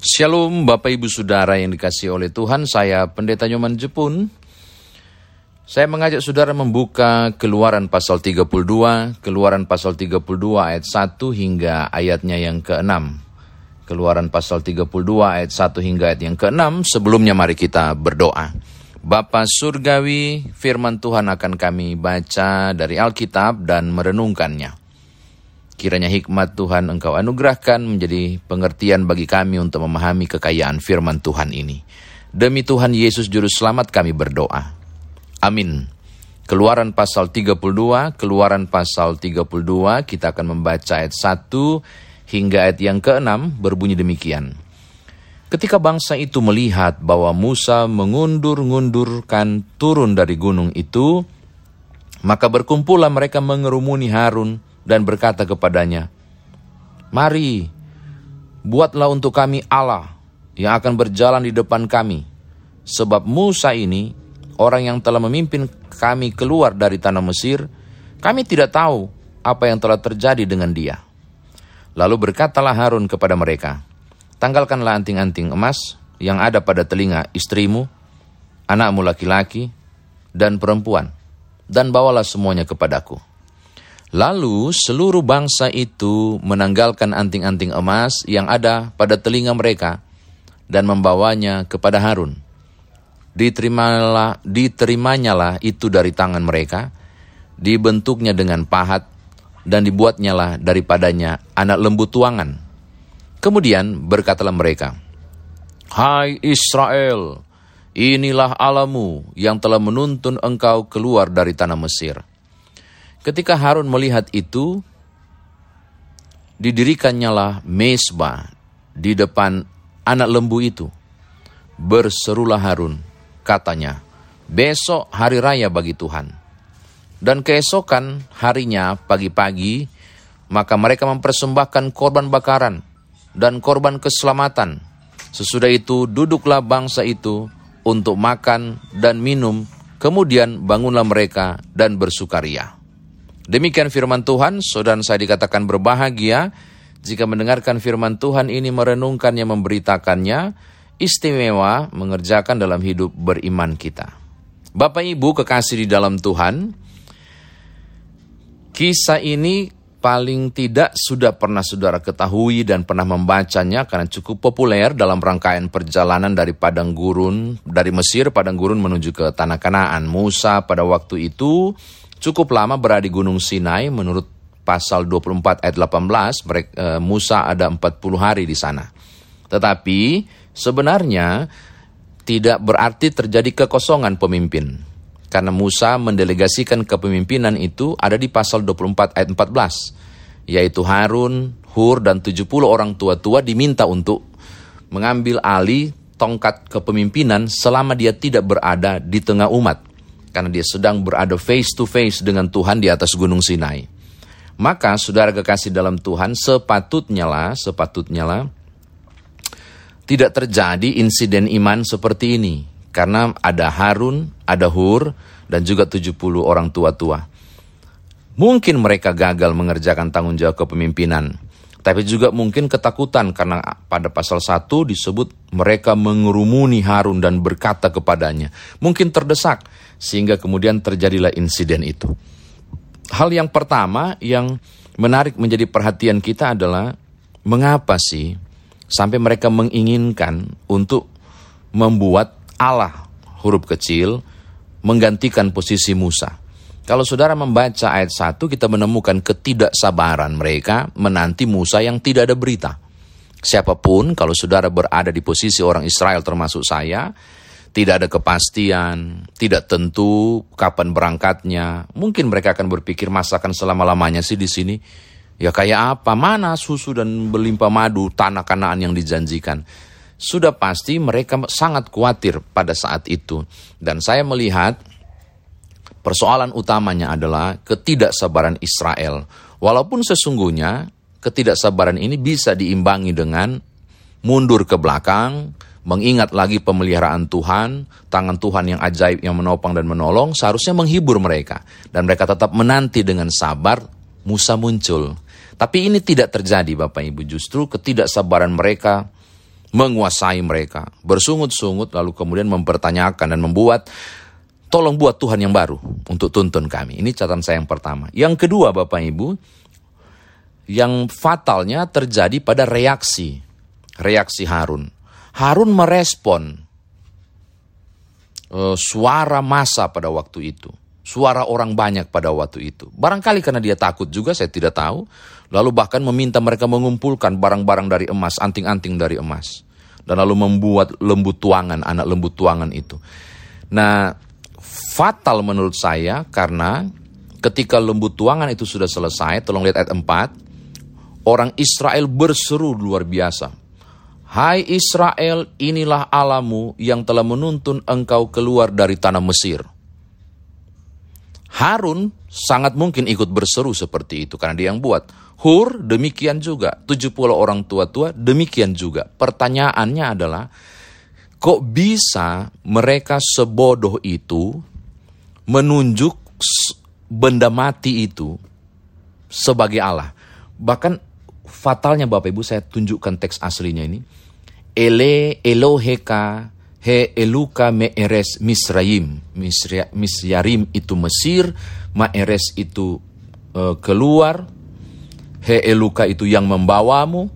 Shalom 0.00 0.64
Bapak 0.64 0.96
Ibu 0.96 1.12
Saudara 1.12 1.60
yang 1.60 1.76
dikasih 1.76 2.16
oleh 2.16 2.32
Tuhan, 2.32 2.64
saya 2.64 3.04
Pendeta 3.12 3.44
Nyoman 3.44 3.76
Jepun. 3.76 4.32
Saya 5.68 5.92
mengajak 5.92 6.24
saudara 6.24 6.56
membuka 6.56 7.36
keluaran 7.36 7.84
pasal 7.92 8.16
32, 8.16 8.48
keluaran 9.20 9.68
pasal 9.68 10.00
32 10.00 10.24
ayat 10.56 10.88
1 10.88 11.20
hingga 11.36 11.92
ayatnya 11.92 12.40
yang 12.40 12.64
ke-6. 12.64 12.96
Keluaran 13.84 14.32
pasal 14.32 14.64
32 14.64 14.88
ayat 15.20 15.52
1 15.52 15.84
hingga 15.84 16.08
ayat 16.08 16.20
yang 16.24 16.36
ke-6, 16.40 16.96
sebelumnya 16.96 17.36
mari 17.36 17.52
kita 17.52 17.92
berdoa. 17.92 18.56
Bapa 19.04 19.44
Surgawi, 19.44 20.48
firman 20.56 20.96
Tuhan 20.96 21.28
akan 21.28 21.60
kami 21.60 22.00
baca 22.00 22.72
dari 22.72 22.96
Alkitab 22.96 23.68
dan 23.68 23.92
merenungkannya. 23.92 24.79
Kiranya 25.80 26.12
hikmat 26.12 26.60
Tuhan 26.60 26.92
engkau 26.92 27.16
anugerahkan 27.16 27.80
menjadi 27.80 28.36
pengertian 28.44 29.08
bagi 29.08 29.24
kami 29.24 29.56
untuk 29.56 29.88
memahami 29.88 30.28
kekayaan 30.28 30.76
firman 30.76 31.24
Tuhan 31.24 31.56
ini. 31.56 31.80
Demi 32.28 32.60
Tuhan 32.60 32.92
Yesus 32.92 33.32
Juru 33.32 33.48
Selamat 33.48 33.88
kami 33.88 34.12
berdoa. 34.12 34.76
Amin. 35.40 35.88
Keluaran 36.44 36.92
pasal 36.92 37.32
32, 37.32 37.56
keluaran 38.20 38.68
pasal 38.68 39.16
32, 39.16 40.04
kita 40.04 40.36
akan 40.36 40.52
membaca 40.52 41.00
ayat 41.00 41.16
1 41.16 41.48
hingga 42.28 42.68
ayat 42.68 42.76
yang 42.76 43.00
ke-6 43.00 43.64
berbunyi 43.64 43.96
demikian. 43.96 44.52
Ketika 45.48 45.80
bangsa 45.80 46.12
itu 46.20 46.44
melihat 46.44 47.00
bahwa 47.00 47.32
Musa 47.32 47.88
mengundur-ngundurkan 47.88 49.64
turun 49.80 50.12
dari 50.12 50.36
gunung 50.36 50.76
itu, 50.76 51.24
maka 52.20 52.52
berkumpullah 52.52 53.08
mereka 53.08 53.40
mengerumuni 53.40 54.12
Harun, 54.12 54.60
dan 54.90 55.06
berkata 55.06 55.46
kepadanya, 55.46 56.10
Mari, 57.14 57.70
buatlah 58.66 59.06
untuk 59.06 59.30
kami 59.30 59.62
Allah 59.70 60.18
yang 60.58 60.74
akan 60.74 60.98
berjalan 60.98 61.46
di 61.46 61.54
depan 61.54 61.86
kami. 61.86 62.26
Sebab 62.82 63.22
Musa 63.22 63.70
ini, 63.70 64.10
orang 64.58 64.90
yang 64.90 64.98
telah 64.98 65.22
memimpin 65.22 65.70
kami 65.94 66.34
keluar 66.34 66.74
dari 66.74 66.98
tanah 66.98 67.22
Mesir, 67.22 67.70
kami 68.18 68.42
tidak 68.42 68.74
tahu 68.74 69.06
apa 69.46 69.70
yang 69.70 69.78
telah 69.78 70.02
terjadi 70.02 70.42
dengan 70.42 70.74
dia. 70.74 70.98
Lalu 71.94 72.30
berkatalah 72.30 72.74
Harun 72.74 73.06
kepada 73.06 73.38
mereka, 73.38 73.86
Tanggalkanlah 74.42 74.96
anting-anting 74.98 75.52
emas 75.52 76.00
yang 76.16 76.40
ada 76.40 76.64
pada 76.64 76.82
telinga 76.82 77.28
istrimu, 77.36 77.84
anakmu 78.64 79.04
laki-laki, 79.04 79.68
dan 80.32 80.56
perempuan, 80.56 81.12
dan 81.68 81.92
bawalah 81.92 82.24
semuanya 82.24 82.64
kepadaku. 82.64 83.29
Lalu 84.10 84.74
seluruh 84.74 85.22
bangsa 85.22 85.70
itu 85.70 86.42
menanggalkan 86.42 87.14
anting-anting 87.14 87.70
emas 87.70 88.26
yang 88.26 88.50
ada 88.50 88.90
pada 88.98 89.14
telinga 89.14 89.54
mereka 89.54 90.02
dan 90.66 90.86
membawanya 90.86 91.62
kepada 91.66 92.02
Harun. 92.02 92.34
Diterimalah, 93.38 94.42
diterimanya 94.42 95.62
itu 95.62 95.86
dari 95.86 96.10
tangan 96.10 96.42
mereka, 96.42 96.90
dibentuknya 97.54 98.34
dengan 98.34 98.66
pahat, 98.66 99.06
dan 99.62 99.86
dibuatnyalah 99.86 100.58
daripadanya 100.58 101.38
anak 101.54 101.78
lembu 101.78 102.10
tuangan. 102.10 102.58
Kemudian 103.38 104.10
berkatalah 104.10 104.50
mereka, 104.50 104.98
Hai 105.90 106.38
Israel, 106.42 107.46
inilah 107.94 108.58
alamu 108.58 109.22
yang 109.38 109.62
telah 109.62 109.78
menuntun 109.78 110.38
engkau 110.42 110.90
keluar 110.90 111.30
dari 111.30 111.54
tanah 111.54 111.78
Mesir. 111.78 112.29
Ketika 113.20 113.52
Harun 113.52 113.84
melihat 113.84 114.32
itu, 114.32 114.80
didirikannya 116.56 117.28
lah 117.28 117.52
mesbah 117.68 118.48
di 118.96 119.12
depan 119.12 119.60
anak 120.08 120.28
lembu 120.28 120.64
itu. 120.64 120.88
Berserulah 121.76 122.56
Harun, 122.60 123.00
katanya, 123.44 124.00
besok 124.48 125.12
hari 125.12 125.36
raya 125.36 125.68
bagi 125.68 125.92
Tuhan. 125.92 126.32
Dan 127.20 127.44
keesokan 127.44 128.24
harinya 128.40 128.96
pagi-pagi, 128.96 129.84
maka 130.48 130.80
mereka 130.80 131.04
mempersembahkan 131.04 131.92
korban 131.92 132.32
bakaran 132.32 132.80
dan 133.36 133.60
korban 133.60 134.00
keselamatan. 134.00 134.80
Sesudah 135.28 135.68
itu 135.68 136.08
duduklah 136.08 136.64
bangsa 136.64 137.04
itu 137.04 137.52
untuk 137.84 138.16
makan 138.16 138.80
dan 138.96 139.20
minum, 139.20 139.68
kemudian 140.00 140.64
bangunlah 140.64 141.04
mereka 141.04 141.60
dan 141.76 142.00
bersukaria. 142.00 142.79
Demikian 143.50 143.90
firman 143.90 144.22
Tuhan, 144.22 144.62
saudara 144.62 145.02
saya 145.02 145.18
dikatakan 145.18 145.66
berbahagia 145.66 146.54
jika 147.02 147.26
mendengarkan 147.26 147.82
firman 147.82 148.14
Tuhan 148.14 148.46
ini 148.46 148.70
merenungkannya, 148.70 149.42
memberitakannya, 149.42 150.54
istimewa 151.02 151.90
mengerjakan 151.90 152.62
dalam 152.62 152.78
hidup 152.78 153.10
beriman 153.10 153.74
kita. 153.74 154.14
Bapak 154.70 155.02
Ibu 155.02 155.42
kekasih 155.42 155.82
di 155.82 155.86
dalam 155.90 156.22
Tuhan, 156.22 156.70
kisah 158.70 159.18
ini 159.18 159.66
paling 159.98 160.54
tidak 160.54 160.94
sudah 160.94 161.34
pernah 161.34 161.66
saudara 161.66 161.98
ketahui 161.98 162.62
dan 162.62 162.86
pernah 162.86 163.02
membacanya 163.02 163.82
karena 163.82 164.06
cukup 164.06 164.46
populer 164.46 164.94
dalam 164.94 165.18
rangkaian 165.18 165.66
perjalanan 165.66 166.38
dari 166.38 166.54
padang 166.54 166.94
gurun, 166.94 167.58
dari 167.66 167.90
Mesir 167.90 168.30
padang 168.30 168.54
gurun 168.54 168.78
menuju 168.78 169.10
ke 169.10 169.26
tanah 169.34 169.58
Kanaan. 169.58 170.06
Musa 170.06 170.62
pada 170.70 170.86
waktu 170.86 171.34
itu 171.34 171.74
cukup 172.20 172.52
lama 172.52 172.76
berada 172.76 173.02
di 173.02 173.10
Gunung 173.10 173.40
Sinai 173.40 173.88
menurut 173.88 174.28
pasal 174.60 175.08
24 175.08 175.64
ayat 175.64 175.76
18 175.76 176.46
mereka, 176.46 176.70
e, 176.76 176.86
Musa 177.00 177.48
ada 177.48 177.66
40 177.66 178.20
hari 178.20 178.44
di 178.44 178.54
sana. 178.54 178.86
Tetapi 179.50 180.28
sebenarnya 180.54 181.48
tidak 182.22 182.62
berarti 182.62 183.10
terjadi 183.10 183.64
kekosongan 183.64 184.20
pemimpin. 184.20 184.78
Karena 185.26 185.50
Musa 185.50 185.98
mendelegasikan 185.98 186.86
kepemimpinan 186.86 187.58
itu 187.58 187.98
ada 187.98 188.14
di 188.14 188.30
pasal 188.30 188.62
24 188.62 189.18
ayat 189.18 189.28
14. 189.34 190.46
Yaitu 190.46 190.82
Harun, 190.86 191.54
Hur, 191.74 192.02
dan 192.02 192.18
70 192.22 192.46
orang 192.66 192.94
tua-tua 192.98 193.42
diminta 193.42 193.86
untuk 193.86 194.26
mengambil 194.90 195.38
alih 195.42 195.94
tongkat 196.18 196.66
kepemimpinan 196.66 197.46
selama 197.46 197.94
dia 197.94 198.10
tidak 198.10 198.44
berada 198.44 198.98
di 198.98 199.22
tengah 199.22 199.46
umat 199.48 199.89
karena 200.30 200.50
dia 200.50 200.64
sedang 200.64 201.02
berada 201.02 201.34
face 201.36 201.74
to 201.74 201.84
face 201.86 202.22
dengan 202.22 202.48
Tuhan 202.48 202.78
di 202.78 202.88
atas 202.88 203.14
gunung 203.14 203.42
Sinai. 203.42 203.86
Maka 204.60 204.94
saudara 205.00 205.32
kekasih 205.32 205.72
dalam 205.72 205.96
Tuhan 205.96 206.36
sepatutnya 206.36 207.24
lah, 207.24 207.56
sepatutnya 207.56 208.24
lah 208.28 208.42
tidak 210.10 210.34
terjadi 210.34 210.98
insiden 210.98 211.46
iman 211.46 211.86
seperti 211.86 212.34
ini. 212.34 212.66
Karena 212.90 213.30
ada 213.38 213.70
Harun, 213.70 214.34
ada 214.42 214.66
Hur, 214.66 215.14
dan 215.46 215.62
juga 215.62 215.86
70 215.86 216.18
orang 216.42 216.74
tua-tua. 216.74 217.30
Mungkin 218.34 218.82
mereka 218.82 219.14
gagal 219.14 219.54
mengerjakan 219.54 220.10
tanggung 220.10 220.34
jawab 220.34 220.58
kepemimpinan. 220.58 221.38
Tapi 221.80 222.04
juga 222.04 222.28
mungkin 222.28 222.68
ketakutan 222.68 223.32
karena 223.32 223.64
pada 223.88 224.12
pasal 224.12 224.44
1 224.44 224.68
disebut 224.68 225.52
mereka 225.56 225.96
mengerumuni 225.96 226.84
Harun 226.84 227.24
dan 227.24 227.40
berkata 227.40 227.88
kepadanya. 227.88 228.52
Mungkin 228.84 229.08
terdesak 229.08 229.64
sehingga 229.96 230.36
kemudian 230.36 230.84
terjadilah 230.84 231.32
insiden 231.36 231.80
itu. 231.84 232.12
Hal 233.10 233.32
yang 233.32 233.48
pertama 233.48 234.14
yang 234.20 234.60
menarik 235.00 235.40
menjadi 235.40 235.64
perhatian 235.64 236.20
kita 236.20 236.52
adalah 236.52 236.92
mengapa 237.48 237.96
sih 237.96 238.36
sampai 238.84 239.16
mereka 239.16 239.48
menginginkan 239.48 240.44
untuk 240.68 241.08
membuat 241.72 242.36
Allah 242.60 243.08
huruf 243.40 243.64
kecil 243.64 244.20
menggantikan 244.84 245.52
posisi 245.52 245.96
Musa. 245.96 246.39
Kalau 246.90 247.06
saudara 247.06 247.38
membaca 247.38 247.94
ayat 247.94 248.10
1, 248.10 248.50
kita 248.50 248.66
menemukan 248.66 249.22
ketidaksabaran 249.22 250.34
mereka 250.34 250.90
menanti 250.98 251.46
Musa 251.46 251.78
yang 251.78 252.02
tidak 252.02 252.26
ada 252.26 252.34
berita. 252.34 252.82
Siapa 253.38 253.78
pun, 253.78 254.18
kalau 254.18 254.34
saudara 254.34 254.66
berada 254.74 255.14
di 255.14 255.22
posisi 255.22 255.62
orang 255.62 255.86
Israel 255.86 256.18
termasuk 256.26 256.66
saya, 256.66 257.14
tidak 257.70 258.02
ada 258.02 258.08
kepastian, 258.10 259.22
tidak 259.38 259.70
tentu 259.70 260.42
kapan 260.58 260.90
berangkatnya. 260.90 261.86
Mungkin 261.94 262.26
mereka 262.26 262.58
akan 262.58 262.66
berpikir 262.66 263.06
masakan 263.06 263.54
selama-lamanya 263.54 264.18
sih 264.18 264.34
di 264.34 264.50
sini. 264.50 264.74
Ya 265.38 265.54
kayak 265.54 266.02
apa? 266.02 266.18
Mana 266.18 266.58
susu 266.58 266.90
dan 266.90 267.30
berlimpah 267.30 267.70
madu 267.70 268.10
tanah 268.10 268.42
kanaan 268.42 268.90
yang 268.90 268.90
dijanjikan? 268.98 269.62
Sudah 270.18 270.58
pasti 270.58 270.98
mereka 270.98 271.38
sangat 271.46 271.86
khawatir 271.86 272.42
pada 272.50 272.74
saat 272.74 273.06
itu. 273.06 273.46
Dan 273.78 274.02
saya 274.02 274.26
melihat 274.26 274.89
Persoalan 276.00 276.56
utamanya 276.56 277.12
adalah 277.12 277.60
ketidaksabaran 277.60 278.56
Israel. 278.64 279.28
Walaupun 279.60 280.00
sesungguhnya 280.00 280.88
ketidaksabaran 281.20 282.00
ini 282.00 282.16
bisa 282.16 282.56
diimbangi 282.56 283.12
dengan 283.12 283.60
mundur 284.24 284.64
ke 284.64 284.80
belakang, 284.80 285.52
mengingat 285.84 286.32
lagi 286.32 286.60
pemeliharaan 286.60 287.28
Tuhan, 287.28 287.84
tangan 288.08 288.36
Tuhan 288.40 288.64
yang 288.76 288.80
ajaib 288.80 289.20
yang 289.20 289.36
menopang 289.36 289.76
dan 289.76 289.84
menolong, 289.84 290.32
seharusnya 290.32 290.72
menghibur 290.72 291.20
mereka. 291.20 291.60
Dan 291.92 292.08
mereka 292.08 292.28
tetap 292.28 292.52
menanti 292.56 293.04
dengan 293.04 293.28
sabar 293.28 293.84
Musa 294.24 294.56
muncul. 294.56 295.16
Tapi 295.60 295.92
ini 295.92 296.00
tidak 296.00 296.32
terjadi 296.32 296.72
Bapak 296.88 297.04
Ibu, 297.04 297.28
justru 297.28 297.68
ketidaksabaran 297.68 298.56
mereka 298.56 299.12
menguasai 299.70 300.42
mereka, 300.42 300.90
bersungut-sungut 301.06 301.94
lalu 301.94 302.10
kemudian 302.10 302.50
mempertanyakan 302.50 303.26
dan 303.30 303.40
membuat 303.40 303.86
tolong 304.70 304.94
buat 304.94 305.18
Tuhan 305.18 305.42
yang 305.42 305.50
baru 305.50 305.76
untuk 306.06 306.30
tuntun 306.30 306.70
kami. 306.70 307.02
Ini 307.02 307.10
catatan 307.10 307.42
saya 307.42 307.58
yang 307.58 307.66
pertama. 307.66 308.06
Yang 308.14 308.46
kedua 308.46 308.70
Bapak 308.70 309.02
Ibu, 309.02 309.34
yang 310.70 311.10
fatalnya 311.10 311.90
terjadi 311.90 312.38
pada 312.38 312.62
reaksi, 312.62 313.42
reaksi 313.98 314.46
Harun. 314.46 314.86
Harun 315.34 315.74
merespon 315.74 316.62
uh, 318.54 318.78
suara 318.78 319.42
masa 319.42 319.90
pada 319.90 320.06
waktu 320.10 320.54
itu, 320.54 320.70
suara 321.02 321.50
orang 321.50 321.74
banyak 321.74 322.06
pada 322.06 322.30
waktu 322.30 322.70
itu. 322.70 322.86
Barangkali 322.94 323.42
karena 323.42 323.58
dia 323.58 323.74
takut 323.74 324.06
juga, 324.06 324.30
saya 324.30 324.46
tidak 324.46 324.78
tahu. 324.78 325.06
Lalu 325.50 325.74
bahkan 325.74 325.98
meminta 325.98 326.38
mereka 326.38 326.70
mengumpulkan 326.70 327.34
barang-barang 327.42 327.86
dari 327.90 328.06
emas, 328.06 328.38
anting-anting 328.38 328.94
dari 328.94 329.18
emas. 329.18 329.66
Dan 330.06 330.22
lalu 330.22 330.46
membuat 330.46 330.94
lembu 331.02 331.34
tuangan, 331.34 331.82
anak 331.82 332.06
lembu 332.06 332.30
tuangan 332.30 332.70
itu. 332.70 332.94
Nah, 333.74 334.14
fatal 334.60 335.40
menurut 335.40 335.72
saya 335.72 336.28
karena 336.28 336.86
ketika 337.40 337.80
lembu 337.80 338.12
tuangan 338.12 338.52
itu 338.52 338.68
sudah 338.68 338.86
selesai, 338.86 339.40
tolong 339.42 339.64
lihat 339.64 339.80
ayat 339.80 339.90
4, 339.96 341.26
orang 341.26 341.50
Israel 341.56 342.06
berseru 342.06 342.76
luar 342.76 343.08
biasa. 343.08 343.48
Hai 344.30 344.62
Israel, 344.62 345.50
inilah 345.58 346.06
alamu 346.06 346.78
yang 346.78 347.02
telah 347.02 347.26
menuntun 347.26 347.82
engkau 347.82 348.30
keluar 348.30 348.70
dari 348.70 348.94
tanah 348.94 349.18
Mesir. 349.18 349.58
Harun 351.50 352.14
sangat 352.30 352.78
mungkin 352.78 353.10
ikut 353.10 353.26
berseru 353.26 353.74
seperti 353.74 354.30
itu 354.30 354.38
karena 354.38 354.54
dia 354.54 354.70
yang 354.70 354.78
buat. 354.78 355.10
Hur 355.42 355.82
demikian 355.82 356.38
juga, 356.38 356.78
70 356.86 357.10
orang 357.34 357.66
tua-tua 357.66 358.14
demikian 358.14 358.76
juga. 358.76 359.08
Pertanyaannya 359.08 360.04
adalah, 360.14 360.46
kok 361.40 361.64
bisa 361.64 362.52
mereka 362.68 363.16
sebodoh 363.16 363.96
itu 364.04 364.60
menunjuk 365.48 366.14
benda 367.08 367.48
mati 367.48 368.04
itu 368.04 368.36
sebagai 369.26 369.80
Allah? 369.80 370.12
Bahkan 370.60 371.00
fatalnya 371.48 372.04
Bapak 372.04 372.28
Ibu 372.28 372.44
saya 372.44 372.60
tunjukkan 372.60 373.16
teks 373.16 373.40
aslinya 373.40 373.82
ini. 373.88 374.04
Ele 374.76 375.40
Eloheka 375.42 376.52
He 376.80 377.12
Eluka 377.12 377.68
Me'eres 377.68 378.40
Misraim. 378.40 379.20
Misyarim 379.92 380.68
itu 380.72 380.94
Mesir, 380.96 381.52
Ma'eres 381.92 382.56
itu 382.56 382.96
uh, 383.52 383.76
keluar, 383.80 384.48
He 385.44 385.60
Eluka 385.60 386.08
itu 386.08 386.24
yang 386.24 386.48
membawamu, 386.48 387.28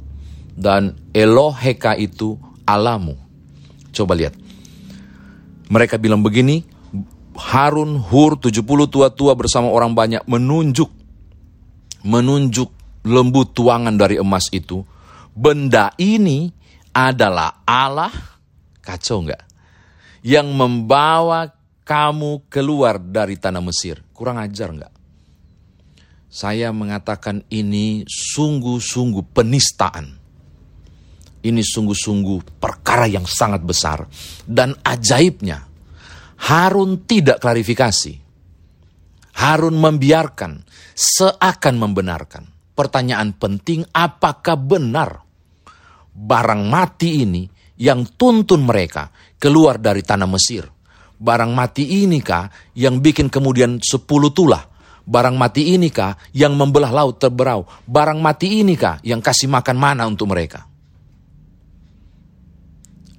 dan 0.57 0.97
Eloheka 1.13 1.93
itu 2.01 2.41
alamu. 2.65 3.21
Coba 3.95 4.19
lihat. 4.19 4.35
Mereka 5.71 5.97
bilang 6.03 6.21
begini, 6.21 6.67
Harun, 7.39 7.97
Hur, 7.99 8.37
70 8.37 8.61
tua-tua 8.91 9.33
bersama 9.39 9.71
orang 9.71 9.95
banyak 9.95 10.27
menunjuk, 10.27 10.91
menunjuk 12.05 12.69
lembu 13.07 13.43
tuangan 13.49 13.95
dari 13.95 14.19
emas 14.19 14.51
itu. 14.51 14.83
Benda 15.35 15.91
ini 15.99 16.53
adalah 16.95 17.65
Allah 17.67 18.35
Kacau 18.85 19.25
nggak? 19.25 19.43
Yang 20.21 20.49
membawa 20.53 21.49
kamu 21.89 22.49
keluar 22.53 23.01
dari 23.01 23.41
tanah 23.41 23.65
Mesir. 23.65 24.05
Kurang 24.13 24.37
ajar 24.37 24.73
nggak? 24.73 24.95
Saya 26.29 26.69
mengatakan 26.75 27.49
ini 27.49 28.05
sungguh-sungguh 28.05 29.33
penistaan. 29.33 30.21
Ini 31.45 31.61
sungguh-sungguh 31.61 32.57
perkara 32.57 33.05
yang 33.05 33.29
sangat 33.29 33.61
besar. 33.61 34.09
Dan 34.41 34.73
ajaibnya, 34.81 35.61
Harun 36.49 37.05
tidak 37.05 37.45
klarifikasi. 37.45 38.15
Harun 39.35 39.77
membiarkan, 39.77 40.65
seakan 40.97 41.75
membenarkan. 41.77 42.49
Pertanyaan 42.73 43.37
penting, 43.37 43.85
apakah 43.93 44.57
benar 44.57 45.25
barang 46.15 46.63
mati 46.71 47.27
ini 47.27 47.43
yang 47.83 48.07
tuntun 48.15 48.63
mereka 48.63 49.11
keluar 49.37 49.83
dari 49.83 50.01
tanah 50.07 50.31
Mesir. 50.31 50.65
Barang 51.15 51.55
mati 51.55 52.05
inikah 52.05 52.51
yang 52.79 53.03
bikin 53.03 53.31
kemudian 53.31 53.83
sepuluh 53.83 54.31
tulah? 54.31 54.63
Barang 55.05 55.37
mati 55.37 55.75
inikah 55.77 56.17
yang 56.33 56.57
membelah 56.57 56.91
laut 56.91 57.21
terberau? 57.21 57.67
Barang 57.85 58.19
mati 58.23 58.63
inikah 58.63 59.03
yang 59.05 59.21
kasih 59.21 59.51
makan 59.51 59.77
mana 59.77 60.09
untuk 60.09 60.33
mereka? 60.33 60.74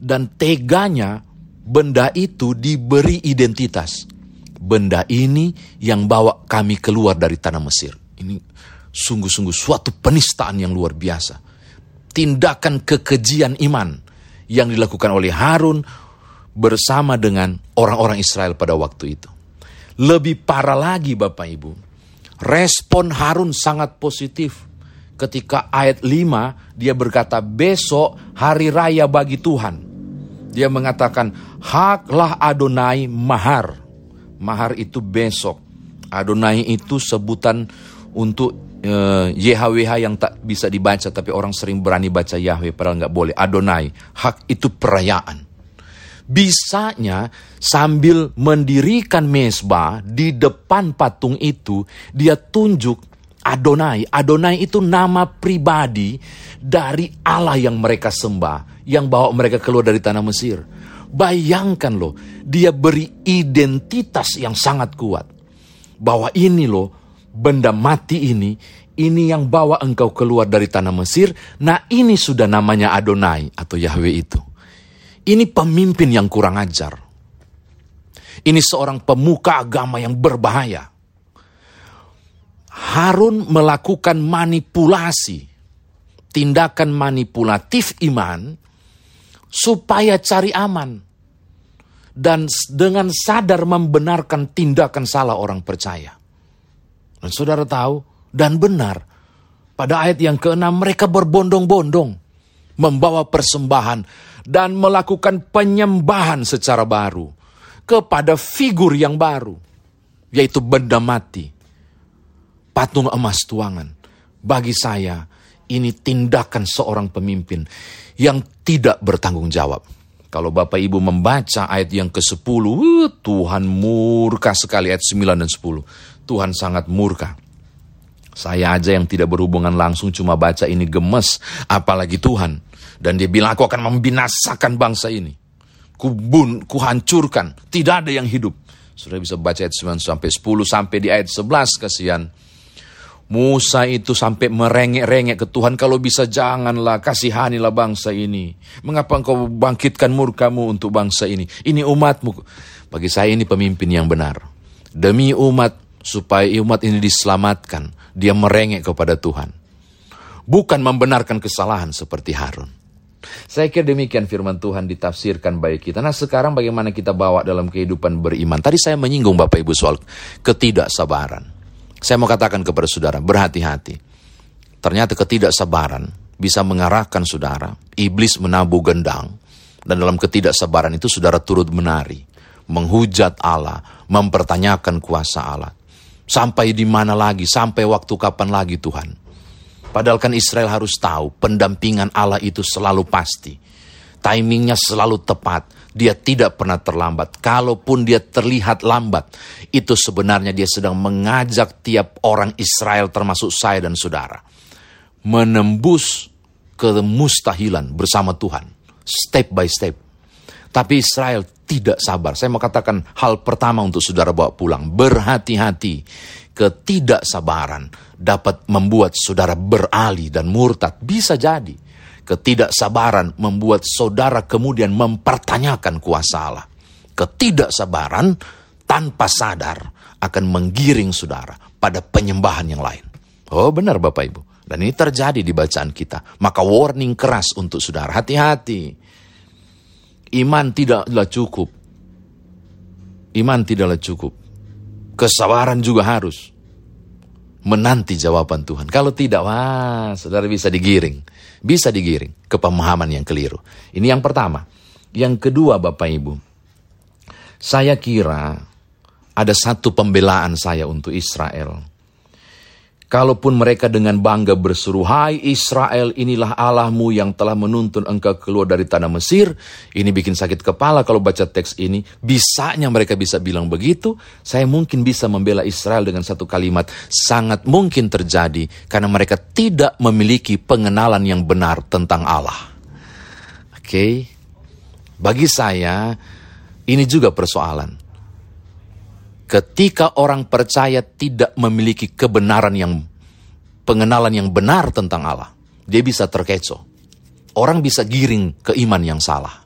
Dan 0.06 0.38
teganya 0.38 1.26
benda 1.66 2.14
itu 2.14 2.54
diberi 2.54 3.26
identitas. 3.26 4.06
Benda 4.54 5.02
ini 5.10 5.50
yang 5.82 6.06
bawa 6.06 6.46
kami 6.46 6.78
keluar 6.78 7.18
dari 7.18 7.42
tanah 7.42 7.62
Mesir. 7.62 7.98
Ini 8.22 8.38
sungguh-sungguh 8.94 9.54
suatu 9.54 9.90
penistaan 9.98 10.62
yang 10.62 10.78
luar 10.78 10.94
biasa. 10.94 11.42
Tindakan 12.14 12.86
kekejian 12.86 13.58
iman 13.66 13.98
yang 14.46 14.70
dilakukan 14.70 15.10
oleh 15.10 15.34
Harun 15.34 15.82
bersama 16.56 17.20
dengan 17.20 17.58
orang-orang 17.76 18.22
Israel 18.22 18.56
pada 18.56 18.78
waktu 18.78 19.20
itu. 19.20 19.30
Lebih 20.00 20.48
parah 20.48 20.78
lagi 20.78 21.18
Bapak 21.18 21.48
Ibu, 21.50 21.72
respon 22.46 23.12
Harun 23.12 23.52
sangat 23.52 24.00
positif. 24.00 24.64
Ketika 25.16 25.72
ayat 25.72 26.04
5 26.04 26.76
dia 26.76 26.92
berkata 26.92 27.40
besok 27.40 28.20
hari 28.36 28.68
raya 28.68 29.08
bagi 29.08 29.40
Tuhan. 29.40 29.85
Dia 30.56 30.72
mengatakan 30.72 31.36
haklah 31.60 32.40
Adonai 32.40 33.12
mahar. 33.12 33.76
Mahar 34.40 34.80
itu 34.80 35.04
besok. 35.04 35.60
Adonai 36.08 36.64
itu 36.64 36.96
sebutan 36.96 37.68
untuk 38.16 38.80
eh, 38.80 39.36
YHWH 39.36 39.92
yang 40.00 40.16
tak 40.16 40.40
bisa 40.40 40.72
dibaca 40.72 41.12
tapi 41.12 41.30
orang 41.36 41.52
sering 41.52 41.84
berani 41.84 42.08
baca 42.08 42.40
Yahweh 42.40 42.72
padahal 42.72 43.04
nggak 43.04 43.14
boleh. 43.14 43.36
Adonai, 43.36 43.92
hak 43.92 44.48
itu 44.48 44.72
perayaan. 44.72 45.44
Bisanya 46.26 47.30
sambil 47.62 48.34
mendirikan 48.34 49.30
mesbah 49.30 50.02
di 50.02 50.34
depan 50.34 50.98
patung 50.98 51.38
itu, 51.38 51.86
dia 52.10 52.34
tunjuk 52.34 52.98
Adonai. 53.46 54.10
Adonai 54.10 54.58
itu 54.58 54.82
nama 54.82 55.30
pribadi 55.30 56.18
dari 56.58 57.14
Allah 57.22 57.62
yang 57.62 57.78
mereka 57.78 58.10
sembah, 58.10 58.75
yang 58.86 59.10
bawa 59.10 59.34
mereka 59.34 59.58
keluar 59.58 59.84
dari 59.86 60.00
tanah 60.00 60.22
Mesir. 60.22 60.62
Bayangkan 61.10 61.94
loh, 61.94 62.14
dia 62.46 62.70
beri 62.70 63.26
identitas 63.26 64.38
yang 64.38 64.54
sangat 64.54 64.94
kuat. 64.94 65.26
Bahwa 65.98 66.30
ini 66.34 66.70
loh, 66.70 66.92
benda 67.34 67.74
mati 67.74 68.30
ini, 68.32 68.56
ini 68.96 69.28
yang 69.28 69.52
bawa 69.52 69.82
engkau 69.84 70.16
keluar 70.16 70.48
dari 70.48 70.72
tanah 70.72 70.94
Mesir, 70.94 71.34
nah 71.60 71.84
ini 71.92 72.16
sudah 72.16 72.48
namanya 72.48 72.96
Adonai 72.96 73.52
atau 73.52 73.76
Yahweh 73.76 74.16
itu. 74.16 74.40
Ini 75.26 75.50
pemimpin 75.50 76.14
yang 76.14 76.30
kurang 76.30 76.56
ajar. 76.62 76.94
Ini 78.46 78.62
seorang 78.62 79.02
pemuka 79.02 79.66
agama 79.66 79.98
yang 79.98 80.14
berbahaya. 80.14 80.86
Harun 82.76 83.48
melakukan 83.48 84.20
manipulasi, 84.20 85.48
tindakan 86.30 86.92
manipulatif 86.92 87.96
iman, 88.04 88.65
supaya 89.56 90.20
cari 90.20 90.52
aman. 90.52 91.00
Dan 92.16 92.48
dengan 92.72 93.12
sadar 93.12 93.64
membenarkan 93.68 94.52
tindakan 94.56 95.04
salah 95.04 95.36
orang 95.36 95.64
percaya. 95.64 96.16
Dan 97.20 97.32
saudara 97.32 97.68
tahu, 97.68 98.00
dan 98.32 98.56
benar, 98.56 99.04
pada 99.76 100.08
ayat 100.08 100.20
yang 100.24 100.40
keenam 100.40 100.80
mereka 100.80 101.12
berbondong-bondong 101.12 102.16
membawa 102.80 103.28
persembahan 103.28 104.04
dan 104.48 104.76
melakukan 104.80 105.44
penyembahan 105.52 106.48
secara 106.48 106.88
baru 106.88 107.28
kepada 107.84 108.40
figur 108.40 108.96
yang 108.96 109.20
baru, 109.20 109.56
yaitu 110.32 110.64
benda 110.64 111.04
mati, 111.04 111.52
patung 112.72 113.12
emas 113.12 113.44
tuangan. 113.44 113.92
Bagi 114.40 114.72
saya, 114.72 115.26
ini 115.72 115.94
tindakan 115.94 116.68
seorang 116.68 117.10
pemimpin 117.10 117.66
yang 118.20 118.42
tidak 118.64 119.02
bertanggung 119.02 119.50
jawab. 119.50 119.84
Kalau 120.30 120.52
Bapak 120.52 120.76
Ibu 120.76 121.00
membaca 121.00 121.72
ayat 121.72 121.96
yang 121.96 122.12
ke-10, 122.12 122.66
Tuhan 123.24 123.64
murka 123.64 124.52
sekali 124.52 124.92
ayat 124.92 125.00
9 125.00 125.32
dan 125.32 125.48
10. 125.48 126.28
Tuhan 126.28 126.52
sangat 126.52 126.92
murka. 126.92 127.40
Saya 128.36 128.76
aja 128.76 128.92
yang 128.92 129.08
tidak 129.08 129.32
berhubungan 129.32 129.72
langsung 129.72 130.12
cuma 130.12 130.36
baca 130.36 130.68
ini 130.68 130.84
gemes, 130.92 131.40
apalagi 131.72 132.20
Tuhan. 132.20 132.60
Dan 133.00 133.16
dia 133.16 133.32
bilang, 133.32 133.56
aku 133.56 133.64
akan 133.64 133.88
membinasakan 133.96 134.76
bangsa 134.76 135.08
ini. 135.08 135.32
Kubun, 135.96 136.68
kuhancurkan, 136.68 137.56
tidak 137.72 138.04
ada 138.04 138.12
yang 138.12 138.28
hidup. 138.28 138.52
Sudah 138.92 139.24
bisa 139.24 139.40
baca 139.40 139.64
ayat 139.64 139.72
9 139.72 140.04
sampai 140.04 140.28
10 140.28 140.68
sampai 140.68 140.98
di 141.00 141.08
ayat 141.08 141.32
11 141.32 141.80
kasihan. 141.80 142.28
Musa 143.26 143.90
itu 143.90 144.14
sampai 144.14 144.54
merengek-rengek 144.54 145.38
ke 145.42 145.48
Tuhan, 145.50 145.74
kalau 145.74 145.98
bisa 145.98 146.30
janganlah, 146.30 147.02
kasihanilah 147.02 147.74
bangsa 147.74 148.14
ini. 148.14 148.54
Mengapa 148.86 149.18
engkau 149.18 149.50
bangkitkan 149.50 150.14
murkamu 150.14 150.70
untuk 150.70 150.94
bangsa 150.94 151.26
ini? 151.26 151.50
Ini 151.66 151.82
umatmu. 151.82 152.32
Bagi 152.94 153.10
saya 153.10 153.34
ini 153.34 153.42
pemimpin 153.50 153.90
yang 153.90 154.06
benar. 154.06 154.46
Demi 154.94 155.34
umat, 155.34 155.74
supaya 156.06 156.46
umat 156.62 156.86
ini 156.86 157.02
diselamatkan, 157.02 157.90
dia 158.14 158.38
merengek 158.38 158.86
kepada 158.86 159.18
Tuhan. 159.18 159.50
Bukan 160.46 160.78
membenarkan 160.86 161.42
kesalahan 161.42 161.90
seperti 161.90 162.38
Harun. 162.38 162.70
Saya 163.50 163.74
kira 163.74 163.90
demikian 163.90 164.30
firman 164.30 164.62
Tuhan 164.62 164.86
ditafsirkan 164.86 165.58
baik 165.58 165.90
kita. 165.90 165.98
Nah 165.98 166.14
sekarang 166.14 166.54
bagaimana 166.54 166.94
kita 166.94 167.10
bawa 167.10 167.42
dalam 167.42 167.74
kehidupan 167.74 168.22
beriman. 168.22 168.62
Tadi 168.62 168.78
saya 168.78 169.02
menyinggung 169.02 169.34
Bapak 169.34 169.66
Ibu 169.66 169.74
soal 169.74 169.98
ketidaksabaran. 170.46 171.55
Saya 172.06 172.22
mau 172.22 172.30
katakan 172.30 172.62
kepada 172.62 172.86
saudara, 172.86 173.18
berhati-hati. 173.18 173.98
Ternyata 174.78 175.18
ketidaksabaran 175.18 176.06
bisa 176.38 176.62
mengarahkan 176.62 177.26
saudara, 177.26 177.74
iblis 177.98 178.38
menabuh 178.38 178.86
gendang, 178.86 179.34
dan 179.82 179.98
dalam 179.98 180.14
ketidaksabaran 180.14 180.94
itu 180.94 181.10
saudara 181.10 181.42
turut 181.42 181.66
menari, 181.74 182.22
menghujat 182.70 183.42
Allah, 183.42 184.06
mempertanyakan 184.06 185.02
kuasa 185.02 185.50
Allah. 185.50 185.74
Sampai 186.30 186.78
di 186.78 186.86
mana 186.86 187.18
lagi, 187.18 187.50
sampai 187.50 187.82
waktu 187.90 188.14
kapan 188.22 188.54
lagi 188.54 188.78
Tuhan. 188.78 189.10
Padahal 189.90 190.22
kan 190.22 190.38
Israel 190.38 190.70
harus 190.70 191.02
tahu, 191.02 191.34
pendampingan 191.42 192.14
Allah 192.14 192.38
itu 192.38 192.62
selalu 192.62 193.02
pasti. 193.10 193.58
Timingnya 194.26 194.74
selalu 194.74 195.22
tepat 195.22 195.70
dia 195.96 196.12
tidak 196.12 196.60
pernah 196.60 196.76
terlambat. 196.76 197.40
Kalaupun 197.40 198.04
dia 198.04 198.20
terlihat 198.20 198.84
lambat, 198.84 199.32
itu 199.72 199.96
sebenarnya 199.96 200.52
dia 200.52 200.68
sedang 200.68 201.00
mengajak 201.00 201.80
tiap 201.80 202.20
orang 202.28 202.52
Israel 202.60 203.08
termasuk 203.08 203.48
saya 203.48 203.80
dan 203.80 203.96
saudara. 203.96 204.44
Menembus 205.24 206.28
kemustahilan 206.76 207.96
bersama 207.96 208.36
Tuhan. 208.36 208.68
Step 209.08 209.56
by 209.56 209.70
step. 209.72 209.96
Tapi 210.76 211.00
Israel 211.00 211.48
tidak 211.64 212.04
sabar. 212.04 212.36
Saya 212.36 212.52
mau 212.52 212.60
katakan 212.60 213.00
hal 213.24 213.40
pertama 213.40 213.80
untuk 213.80 214.04
saudara 214.04 214.36
bawa 214.36 214.52
pulang. 214.52 214.92
Berhati-hati. 214.92 216.04
Ketidaksabaran 216.52 217.88
dapat 218.20 218.68
membuat 218.68 219.16
saudara 219.16 219.56
beralih 219.56 220.28
dan 220.28 220.52
murtad. 220.52 221.00
Bisa 221.00 221.40
jadi 221.40 221.85
Ketidaksabaran 222.26 223.38
membuat 223.38 223.86
saudara 223.86 224.50
kemudian 224.50 224.90
mempertanyakan 224.90 226.02
kuasa 226.02 226.38
Allah. 226.42 226.66
Ketidaksabaran 227.14 228.34
tanpa 228.90 229.30
sadar 229.30 229.78
akan 230.18 230.44
menggiring 230.50 231.14
saudara 231.14 231.54
pada 231.78 232.02
penyembahan 232.02 232.66
yang 232.66 232.82
lain. 232.82 233.06
Oh 233.54 233.70
benar 233.70 234.02
Bapak 234.02 234.26
Ibu. 234.26 234.42
Dan 234.66 234.82
ini 234.82 234.98
terjadi 234.98 235.46
di 235.46 235.54
bacaan 235.54 235.94
kita. 235.94 236.42
Maka 236.42 236.66
warning 236.66 237.14
keras 237.14 237.54
untuk 237.54 237.78
saudara. 237.78 238.18
Hati-hati. 238.18 238.98
Iman 240.34 240.74
tidaklah 240.74 241.30
cukup. 241.30 241.70
Iman 243.38 243.62
tidaklah 243.62 244.02
cukup. 244.02 244.34
Kesabaran 245.14 245.86
juga 245.86 246.02
harus 246.02 246.55
menanti 247.66 248.14
jawaban 248.14 248.62
Tuhan. 248.62 248.88
Kalau 248.88 249.10
tidak, 249.12 249.42
wah, 249.42 250.14
saudara 250.14 250.46
bisa 250.46 250.70
digiring 250.70 251.36
bisa 251.66 251.90
digiring 251.90 252.46
ke 252.46 252.62
pemahaman 252.62 253.10
yang 253.10 253.26
keliru. 253.26 253.58
Ini 253.90 254.14
yang 254.14 254.22
pertama. 254.22 254.70
Yang 255.16 255.50
kedua 255.50 255.82
Bapak 255.82 256.12
Ibu, 256.12 256.34
saya 257.58 257.98
kira 257.98 258.54
ada 259.34 259.54
satu 259.56 259.96
pembelaan 259.96 260.54
saya 260.60 260.86
untuk 260.86 261.16
Israel 261.16 261.95
Kalaupun 263.06 263.54
mereka 263.54 263.86
dengan 263.86 264.18
bangga 264.18 264.58
berseru, 264.58 265.06
Hai 265.06 265.38
Israel, 265.46 266.10
inilah 266.18 266.58
Allahmu 266.58 267.14
yang 267.14 267.38
telah 267.38 267.54
menuntun 267.54 268.02
engkau 268.10 268.34
keluar 268.42 268.66
dari 268.66 268.90
tanah 268.90 269.06
Mesir. 269.06 269.54
Ini 269.94 270.10
bikin 270.10 270.34
sakit 270.34 270.66
kepala 270.66 271.06
kalau 271.06 271.22
baca 271.22 271.46
teks 271.46 271.78
ini. 271.78 272.02
Bisanya 272.02 272.90
mereka 272.90 273.14
bisa 273.14 273.38
bilang 273.38 273.70
begitu. 273.70 274.18
Saya 274.42 274.66
mungkin 274.66 275.06
bisa 275.06 275.30
membela 275.30 275.62
Israel 275.62 276.02
dengan 276.02 276.26
satu 276.26 276.50
kalimat. 276.50 276.90
Sangat 277.06 277.70
mungkin 277.70 278.10
terjadi 278.10 278.66
karena 278.90 279.06
mereka 279.06 279.38
tidak 279.38 280.02
memiliki 280.02 280.58
pengenalan 280.58 281.22
yang 281.30 281.46
benar 281.46 281.86
tentang 281.86 282.26
Allah. 282.26 282.74
Oke, 283.78 283.86
okay? 283.86 284.14
bagi 285.22 285.46
saya 285.46 286.18
ini 286.90 287.06
juga 287.06 287.30
persoalan 287.30 288.05
ketika 289.46 290.18
orang 290.18 290.50
percaya 290.50 291.02
tidak 291.06 291.54
memiliki 291.58 292.12
kebenaran 292.14 292.74
yang 292.74 293.02
pengenalan 293.86 294.34
yang 294.34 294.50
benar 294.50 294.90
tentang 294.90 295.26
Allah, 295.26 295.54
dia 295.86 296.02
bisa 296.02 296.26
terkecoh. 296.26 296.82
Orang 297.56 297.80
bisa 297.80 298.04
giring 298.04 298.60
ke 298.60 298.76
iman 298.84 299.00
yang 299.00 299.22
salah 299.24 299.64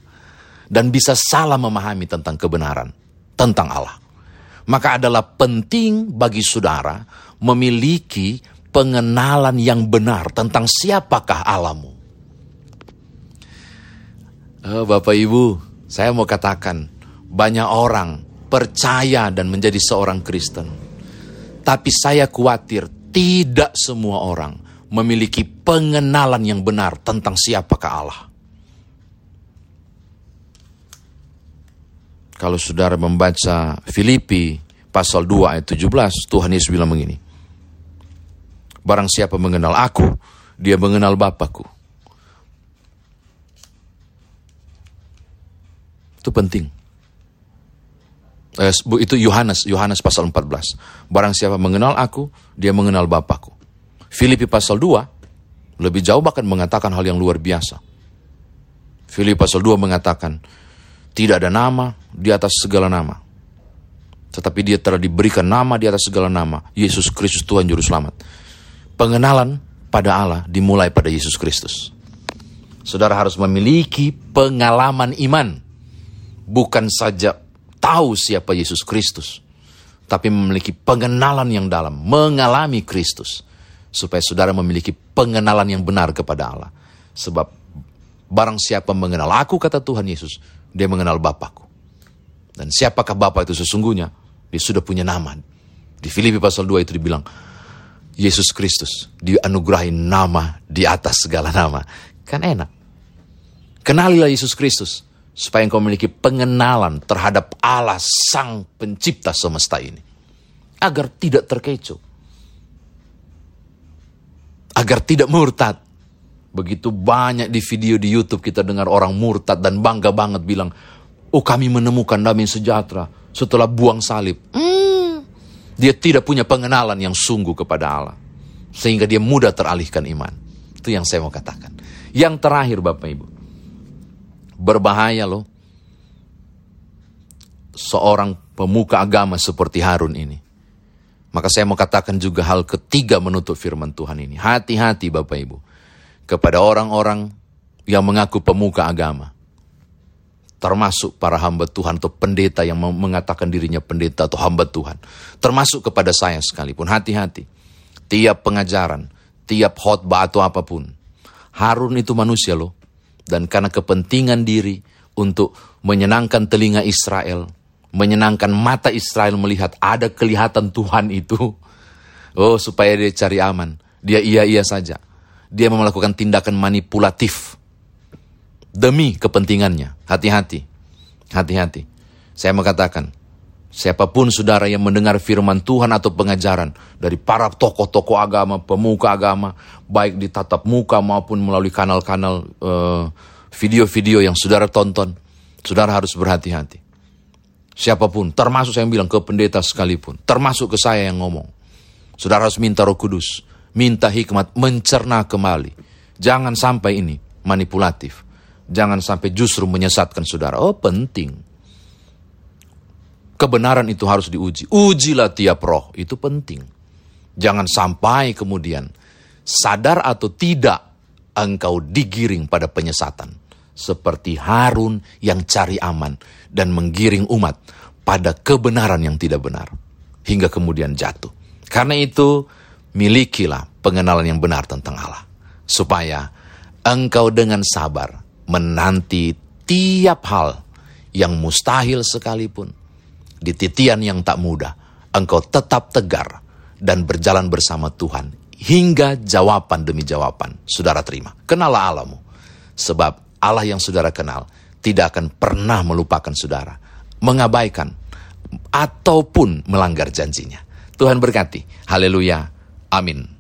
dan 0.70 0.94
bisa 0.94 1.18
salah 1.18 1.58
memahami 1.58 2.06
tentang 2.06 2.38
kebenaran 2.38 2.94
tentang 3.34 3.68
Allah. 3.74 3.98
Maka 4.70 5.02
adalah 5.02 5.26
penting 5.26 6.14
bagi 6.14 6.46
saudara 6.46 7.02
memiliki 7.42 8.38
pengenalan 8.70 9.58
yang 9.58 9.90
benar 9.90 10.30
tentang 10.30 10.70
siapakah 10.70 11.42
Allahmu. 11.42 11.92
Oh, 14.70 14.86
Bapak 14.86 15.16
Ibu, 15.18 15.58
saya 15.90 16.14
mau 16.14 16.30
katakan 16.30 16.86
banyak 17.26 17.66
orang 17.66 18.29
percaya 18.50 19.30
dan 19.30 19.48
menjadi 19.48 19.78
seorang 19.78 20.26
Kristen. 20.26 20.68
Tapi 21.62 21.90
saya 21.94 22.26
khawatir 22.26 23.14
tidak 23.14 23.78
semua 23.78 24.26
orang 24.26 24.58
memiliki 24.90 25.46
pengenalan 25.46 26.42
yang 26.42 26.66
benar 26.66 26.98
tentang 27.06 27.38
siapakah 27.38 27.94
Allah. 27.94 28.22
Kalau 32.40 32.56
saudara 32.56 32.96
membaca 32.96 33.78
Filipi 33.86 34.58
pasal 34.90 35.28
2 35.28 35.54
ayat 35.60 35.66
17, 35.76 36.32
Tuhan 36.32 36.56
Yesus 36.56 36.72
bilang 36.72 36.90
begini. 36.90 37.20
Barang 38.80 39.12
siapa 39.12 39.36
mengenal 39.36 39.76
aku, 39.76 40.08
dia 40.56 40.80
mengenal 40.80 41.20
Bapakku. 41.20 41.68
Itu 46.20 46.32
penting. 46.32 46.79
Eh, 48.60 48.76
itu 48.76 49.16
Yohanes, 49.16 49.64
Yohanes 49.64 50.04
pasal 50.04 50.28
14. 50.28 50.76
Barang 51.08 51.32
siapa 51.32 51.56
mengenal 51.56 51.96
aku, 51.96 52.28
dia 52.60 52.76
mengenal 52.76 53.08
Bapakku. 53.08 53.56
Filipi 54.12 54.52
pasal 54.52 54.76
2, 54.76 55.80
lebih 55.80 56.04
jauh 56.04 56.20
bahkan 56.20 56.44
mengatakan 56.44 56.92
hal 56.92 57.08
yang 57.08 57.16
luar 57.16 57.40
biasa. 57.40 57.80
Filipi 59.08 59.40
pasal 59.40 59.64
2 59.64 59.80
mengatakan, 59.80 60.44
tidak 61.16 61.40
ada 61.40 61.48
nama 61.48 61.96
di 62.12 62.36
atas 62.36 62.60
segala 62.60 62.92
nama. 62.92 63.16
Tetapi 64.30 64.60
dia 64.62 64.78
telah 64.78 65.00
diberikan 65.00 65.48
nama 65.48 65.80
di 65.80 65.88
atas 65.88 66.12
segala 66.12 66.28
nama, 66.28 66.60
Yesus 66.76 67.08
Kristus 67.16 67.48
Tuhan 67.48 67.64
Juru 67.64 67.80
Selamat. 67.80 68.12
Pengenalan 69.00 69.56
pada 69.88 70.20
Allah 70.20 70.42
dimulai 70.52 70.92
pada 70.92 71.08
Yesus 71.08 71.40
Kristus. 71.40 71.96
Saudara 72.84 73.16
harus 73.16 73.40
memiliki 73.40 74.12
pengalaman 74.12 75.16
iman. 75.16 75.64
Bukan 76.50 76.90
saja 76.90 77.38
tahu 77.80 78.14
siapa 78.14 78.54
Yesus 78.54 78.84
Kristus, 78.84 79.40
tapi 80.06 80.28
memiliki 80.30 80.76
pengenalan 80.76 81.50
yang 81.50 81.66
dalam, 81.72 81.96
mengalami 81.96 82.84
Kristus, 82.86 83.42
supaya 83.90 84.22
saudara 84.22 84.54
memiliki 84.54 84.94
pengenalan 84.94 85.68
yang 85.68 85.82
benar 85.82 86.14
kepada 86.14 86.54
Allah. 86.54 86.72
Sebab 87.16 87.48
barang 88.30 88.60
siapa 88.62 88.94
mengenal 88.94 89.32
aku, 89.34 89.58
kata 89.58 89.82
Tuhan 89.82 90.06
Yesus, 90.06 90.38
dia 90.70 90.86
mengenal 90.86 91.18
Bapakku. 91.18 91.66
Dan 92.54 92.70
siapakah 92.70 93.16
Bapak 93.16 93.48
itu 93.50 93.56
sesungguhnya? 93.64 94.12
Dia 94.52 94.62
sudah 94.62 94.84
punya 94.84 95.08
nama. 95.08 95.34
Di 96.00 96.10
Filipi 96.12 96.40
pasal 96.40 96.68
2 96.68 96.84
itu 96.84 96.92
dibilang, 96.96 97.24
Yesus 98.20 98.52
Kristus 98.52 99.08
dianugerahi 99.24 99.96
nama 99.96 100.60
di 100.68 100.84
atas 100.84 101.24
segala 101.24 101.56
nama. 101.56 101.80
Kan 102.28 102.44
enak. 102.44 102.70
Kenalilah 103.80 104.28
Yesus 104.28 104.54
Kristus 104.54 105.08
supaya 105.40 105.64
engkau 105.64 105.80
memiliki 105.80 106.12
pengenalan 106.12 107.00
terhadap 107.00 107.56
Allah 107.64 107.96
Sang 108.04 108.68
Pencipta 108.76 109.32
semesta 109.32 109.80
ini, 109.80 110.04
agar 110.84 111.08
tidak 111.08 111.48
terkecoh, 111.48 112.00
agar 114.76 115.00
tidak 115.00 115.32
murtad. 115.32 115.80
Begitu 116.50 116.92
banyak 116.92 117.48
di 117.48 117.64
video 117.64 117.96
di 117.96 118.12
YouTube 118.12 118.44
kita 118.44 118.68
dengar 118.68 118.92
orang 118.92 119.16
murtad 119.16 119.64
dan 119.64 119.80
bangga 119.80 120.12
banget 120.12 120.44
bilang, 120.44 120.76
"Oh, 121.32 121.40
kami 121.40 121.72
menemukan 121.72 122.20
damai 122.20 122.44
sejahtera 122.44 123.08
setelah 123.32 123.70
buang 123.70 124.04
salib." 124.04 124.36
Hmm, 124.52 125.24
dia 125.80 125.96
tidak 125.96 126.28
punya 126.28 126.44
pengenalan 126.44 127.00
yang 127.00 127.16
sungguh 127.16 127.56
kepada 127.56 127.86
Allah, 127.88 128.18
sehingga 128.76 129.08
dia 129.08 129.24
mudah 129.24 129.56
teralihkan 129.56 130.04
iman. 130.04 130.34
Itu 130.76 130.92
yang 130.92 131.08
saya 131.08 131.24
mau 131.24 131.32
katakan. 131.32 131.72
Yang 132.12 132.42
terakhir, 132.42 132.82
Bapak 132.82 133.08
Ibu, 133.08 133.39
Berbahaya 134.60 135.24
loh. 135.24 135.48
Seorang 137.72 138.36
pemuka 138.60 139.00
agama 139.00 139.40
seperti 139.40 139.80
Harun 139.80 140.20
ini. 140.20 140.36
Maka 141.32 141.48
saya 141.48 141.64
mau 141.64 141.80
katakan 141.80 142.20
juga 142.20 142.44
hal 142.44 142.68
ketiga 142.68 143.24
menutup 143.24 143.56
firman 143.56 143.96
Tuhan 143.96 144.20
ini. 144.20 144.36
Hati-hati 144.36 145.08
Bapak 145.08 145.38
Ibu. 145.40 145.58
Kepada 146.28 146.60
orang-orang 146.60 147.32
yang 147.88 148.04
mengaku 148.04 148.44
pemuka 148.44 148.84
agama. 148.84 149.32
Termasuk 150.60 151.16
para 151.16 151.40
hamba 151.40 151.64
Tuhan 151.72 152.04
atau 152.04 152.12
pendeta 152.12 152.68
yang 152.68 152.76
mengatakan 152.76 153.48
dirinya 153.48 153.80
pendeta 153.80 154.28
atau 154.28 154.36
hamba 154.44 154.68
Tuhan. 154.68 155.00
Termasuk 155.40 155.88
kepada 155.88 156.12
saya 156.12 156.44
sekalipun. 156.44 156.90
Hati-hati. 156.92 157.48
Tiap 158.10 158.44
pengajaran, 158.44 159.08
tiap 159.48 159.80
khotbah 159.80 160.28
atau 160.28 160.44
apa 160.44 160.66
pun. 160.66 160.90
Harun 161.56 161.96
itu 161.96 162.12
manusia 162.12 162.58
loh. 162.58 162.79
Dan 163.30 163.46
karena 163.46 163.70
kepentingan 163.70 164.42
diri 164.42 164.82
untuk 165.14 165.54
menyenangkan 165.86 166.50
telinga 166.50 166.82
Israel, 166.82 167.46
menyenangkan 167.94 168.50
mata 168.50 168.90
Israel 168.90 169.38
melihat 169.38 169.78
ada 169.78 170.10
kelihatan 170.10 170.74
Tuhan 170.74 171.14
itu. 171.14 171.38
Oh, 172.38 172.62
supaya 172.62 172.94
dia 172.94 173.10
cari 173.12 173.42
aman. 173.42 173.82
Dia 174.06 174.22
iya-iya 174.22 174.62
saja. 174.64 175.02
Dia 175.50 175.68
melakukan 175.68 176.14
tindakan 176.14 176.56
manipulatif. 176.56 177.58
Demi 178.70 179.18
kepentingannya. 179.18 179.98
Hati-hati. 180.08 180.64
Hati-hati. 181.34 181.90
Saya 182.38 182.54
mengatakan, 182.56 183.12
siapa 183.70 184.10
pun 184.10 184.34
saudara 184.34 184.66
yang 184.66 184.82
mendengar 184.82 185.22
firman 185.22 185.62
Tuhan 185.62 185.94
atau 185.94 186.12
pengajaran 186.12 186.74
dari 186.98 187.16
para 187.16 187.50
tokoh-tokoh 187.54 188.18
agama, 188.18 188.60
pemuka 188.60 189.14
agama, 189.14 189.54
baik 189.86 190.18
di 190.18 190.28
tatap 190.28 190.66
muka 190.66 191.00
maupun 191.00 191.40
melalui 191.40 191.70
kanal-kanal 191.70 192.50
uh, 192.60 193.08
video-video 193.54 194.26
yang 194.26 194.34
saudara 194.34 194.66
tonton, 194.66 195.14
saudara 195.62 195.96
harus 195.96 196.14
berhati-hati 196.18 196.90
siapa 197.80 198.12
pun, 198.12 198.36
termasuk 198.36 198.76
saya 198.76 198.84
bilang 198.92 199.08
ke 199.08 199.16
pendeta 199.24 199.64
sekalipun, 199.64 200.20
termasuk 200.28 200.76
ke 200.76 200.78
saya 200.78 201.08
yang 201.08 201.24
ngomong. 201.24 201.48
Saudara 202.20 202.52
harus 202.52 202.60
minta 202.60 202.84
roh 202.84 203.00
kudus, 203.00 203.48
minta 203.72 204.12
hikmat, 204.12 204.52
mencerna 204.60 205.24
kembali. 205.24 205.72
Jangan 206.20 206.52
sampai 206.60 207.00
ini 207.00 207.16
manipulatif. 207.48 208.28
Jangan 208.68 209.00
sampai 209.00 209.32
justru 209.32 209.64
menyesatkan 209.64 210.28
saudara. 210.28 210.60
Oh 210.60 210.76
penting. 210.76 211.32
Kebenaran 213.40 213.88
itu 213.88 214.04
harus 214.04 214.28
diuji. 214.28 214.68
Ujilah 214.68 215.32
tiap 215.32 215.64
roh, 215.64 215.96
itu 215.96 216.20
penting. 216.20 216.60
Jangan 217.40 217.64
sampai 217.72 218.36
kemudian 218.36 218.92
sadar 219.48 220.04
atau 220.04 220.28
tidak 220.36 220.84
engkau 221.40 221.80
digiring 221.80 222.52
pada 222.52 222.68
penyesatan 222.68 223.32
seperti 223.72 224.36
Harun 224.36 225.00
yang 225.24 225.48
cari 225.48 225.80
aman 225.80 226.20
dan 226.52 226.76
menggiring 226.76 227.32
umat 227.32 227.56
pada 228.04 228.36
kebenaran 228.36 229.00
yang 229.00 229.16
tidak 229.16 229.40
benar 229.40 229.72
hingga 230.28 230.52
kemudian 230.52 230.92
jatuh. 231.00 231.32
Karena 231.72 231.96
itu, 231.96 232.44
milikilah 232.92 233.80
pengenalan 233.80 234.28
yang 234.28 234.44
benar 234.44 234.68
tentang 234.68 235.00
Allah 235.00 235.24
supaya 235.64 236.28
engkau 236.84 237.32
dengan 237.32 237.64
sabar 237.64 238.20
menanti 238.50 239.32
tiap 239.64 240.26
hal 240.28 240.60
yang 241.14 241.38
mustahil 241.38 242.02
sekalipun 242.02 242.74
di 243.40 243.56
titian 243.56 244.04
yang 244.04 244.20
tak 244.22 244.38
mudah 244.38 244.76
engkau 245.16 245.42
tetap 245.42 245.90
tegar 245.96 246.44
dan 246.78 247.08
berjalan 247.08 247.48
bersama 247.48 247.90
Tuhan 247.92 248.36
hingga 248.60 249.20
jawaban 249.24 249.88
demi 249.88 250.04
jawaban 250.04 250.60
saudara 250.68 251.00
terima. 251.02 251.32
Kenalah 251.48 251.84
Allahmu 251.96 252.18
sebab 252.76 253.40
Allah 253.40 253.64
yang 253.64 253.80
saudara 253.80 254.12
kenal 254.12 254.48
tidak 254.80 255.16
akan 255.16 255.32
pernah 255.32 255.84
melupakan 255.84 256.32
saudara, 256.36 256.76
mengabaikan 257.24 257.92
ataupun 258.72 259.68
melanggar 259.68 260.12
janjinya. 260.12 260.60
Tuhan 261.00 261.20
berkati. 261.20 261.88
Haleluya. 261.88 262.44
Amin. 262.92 263.39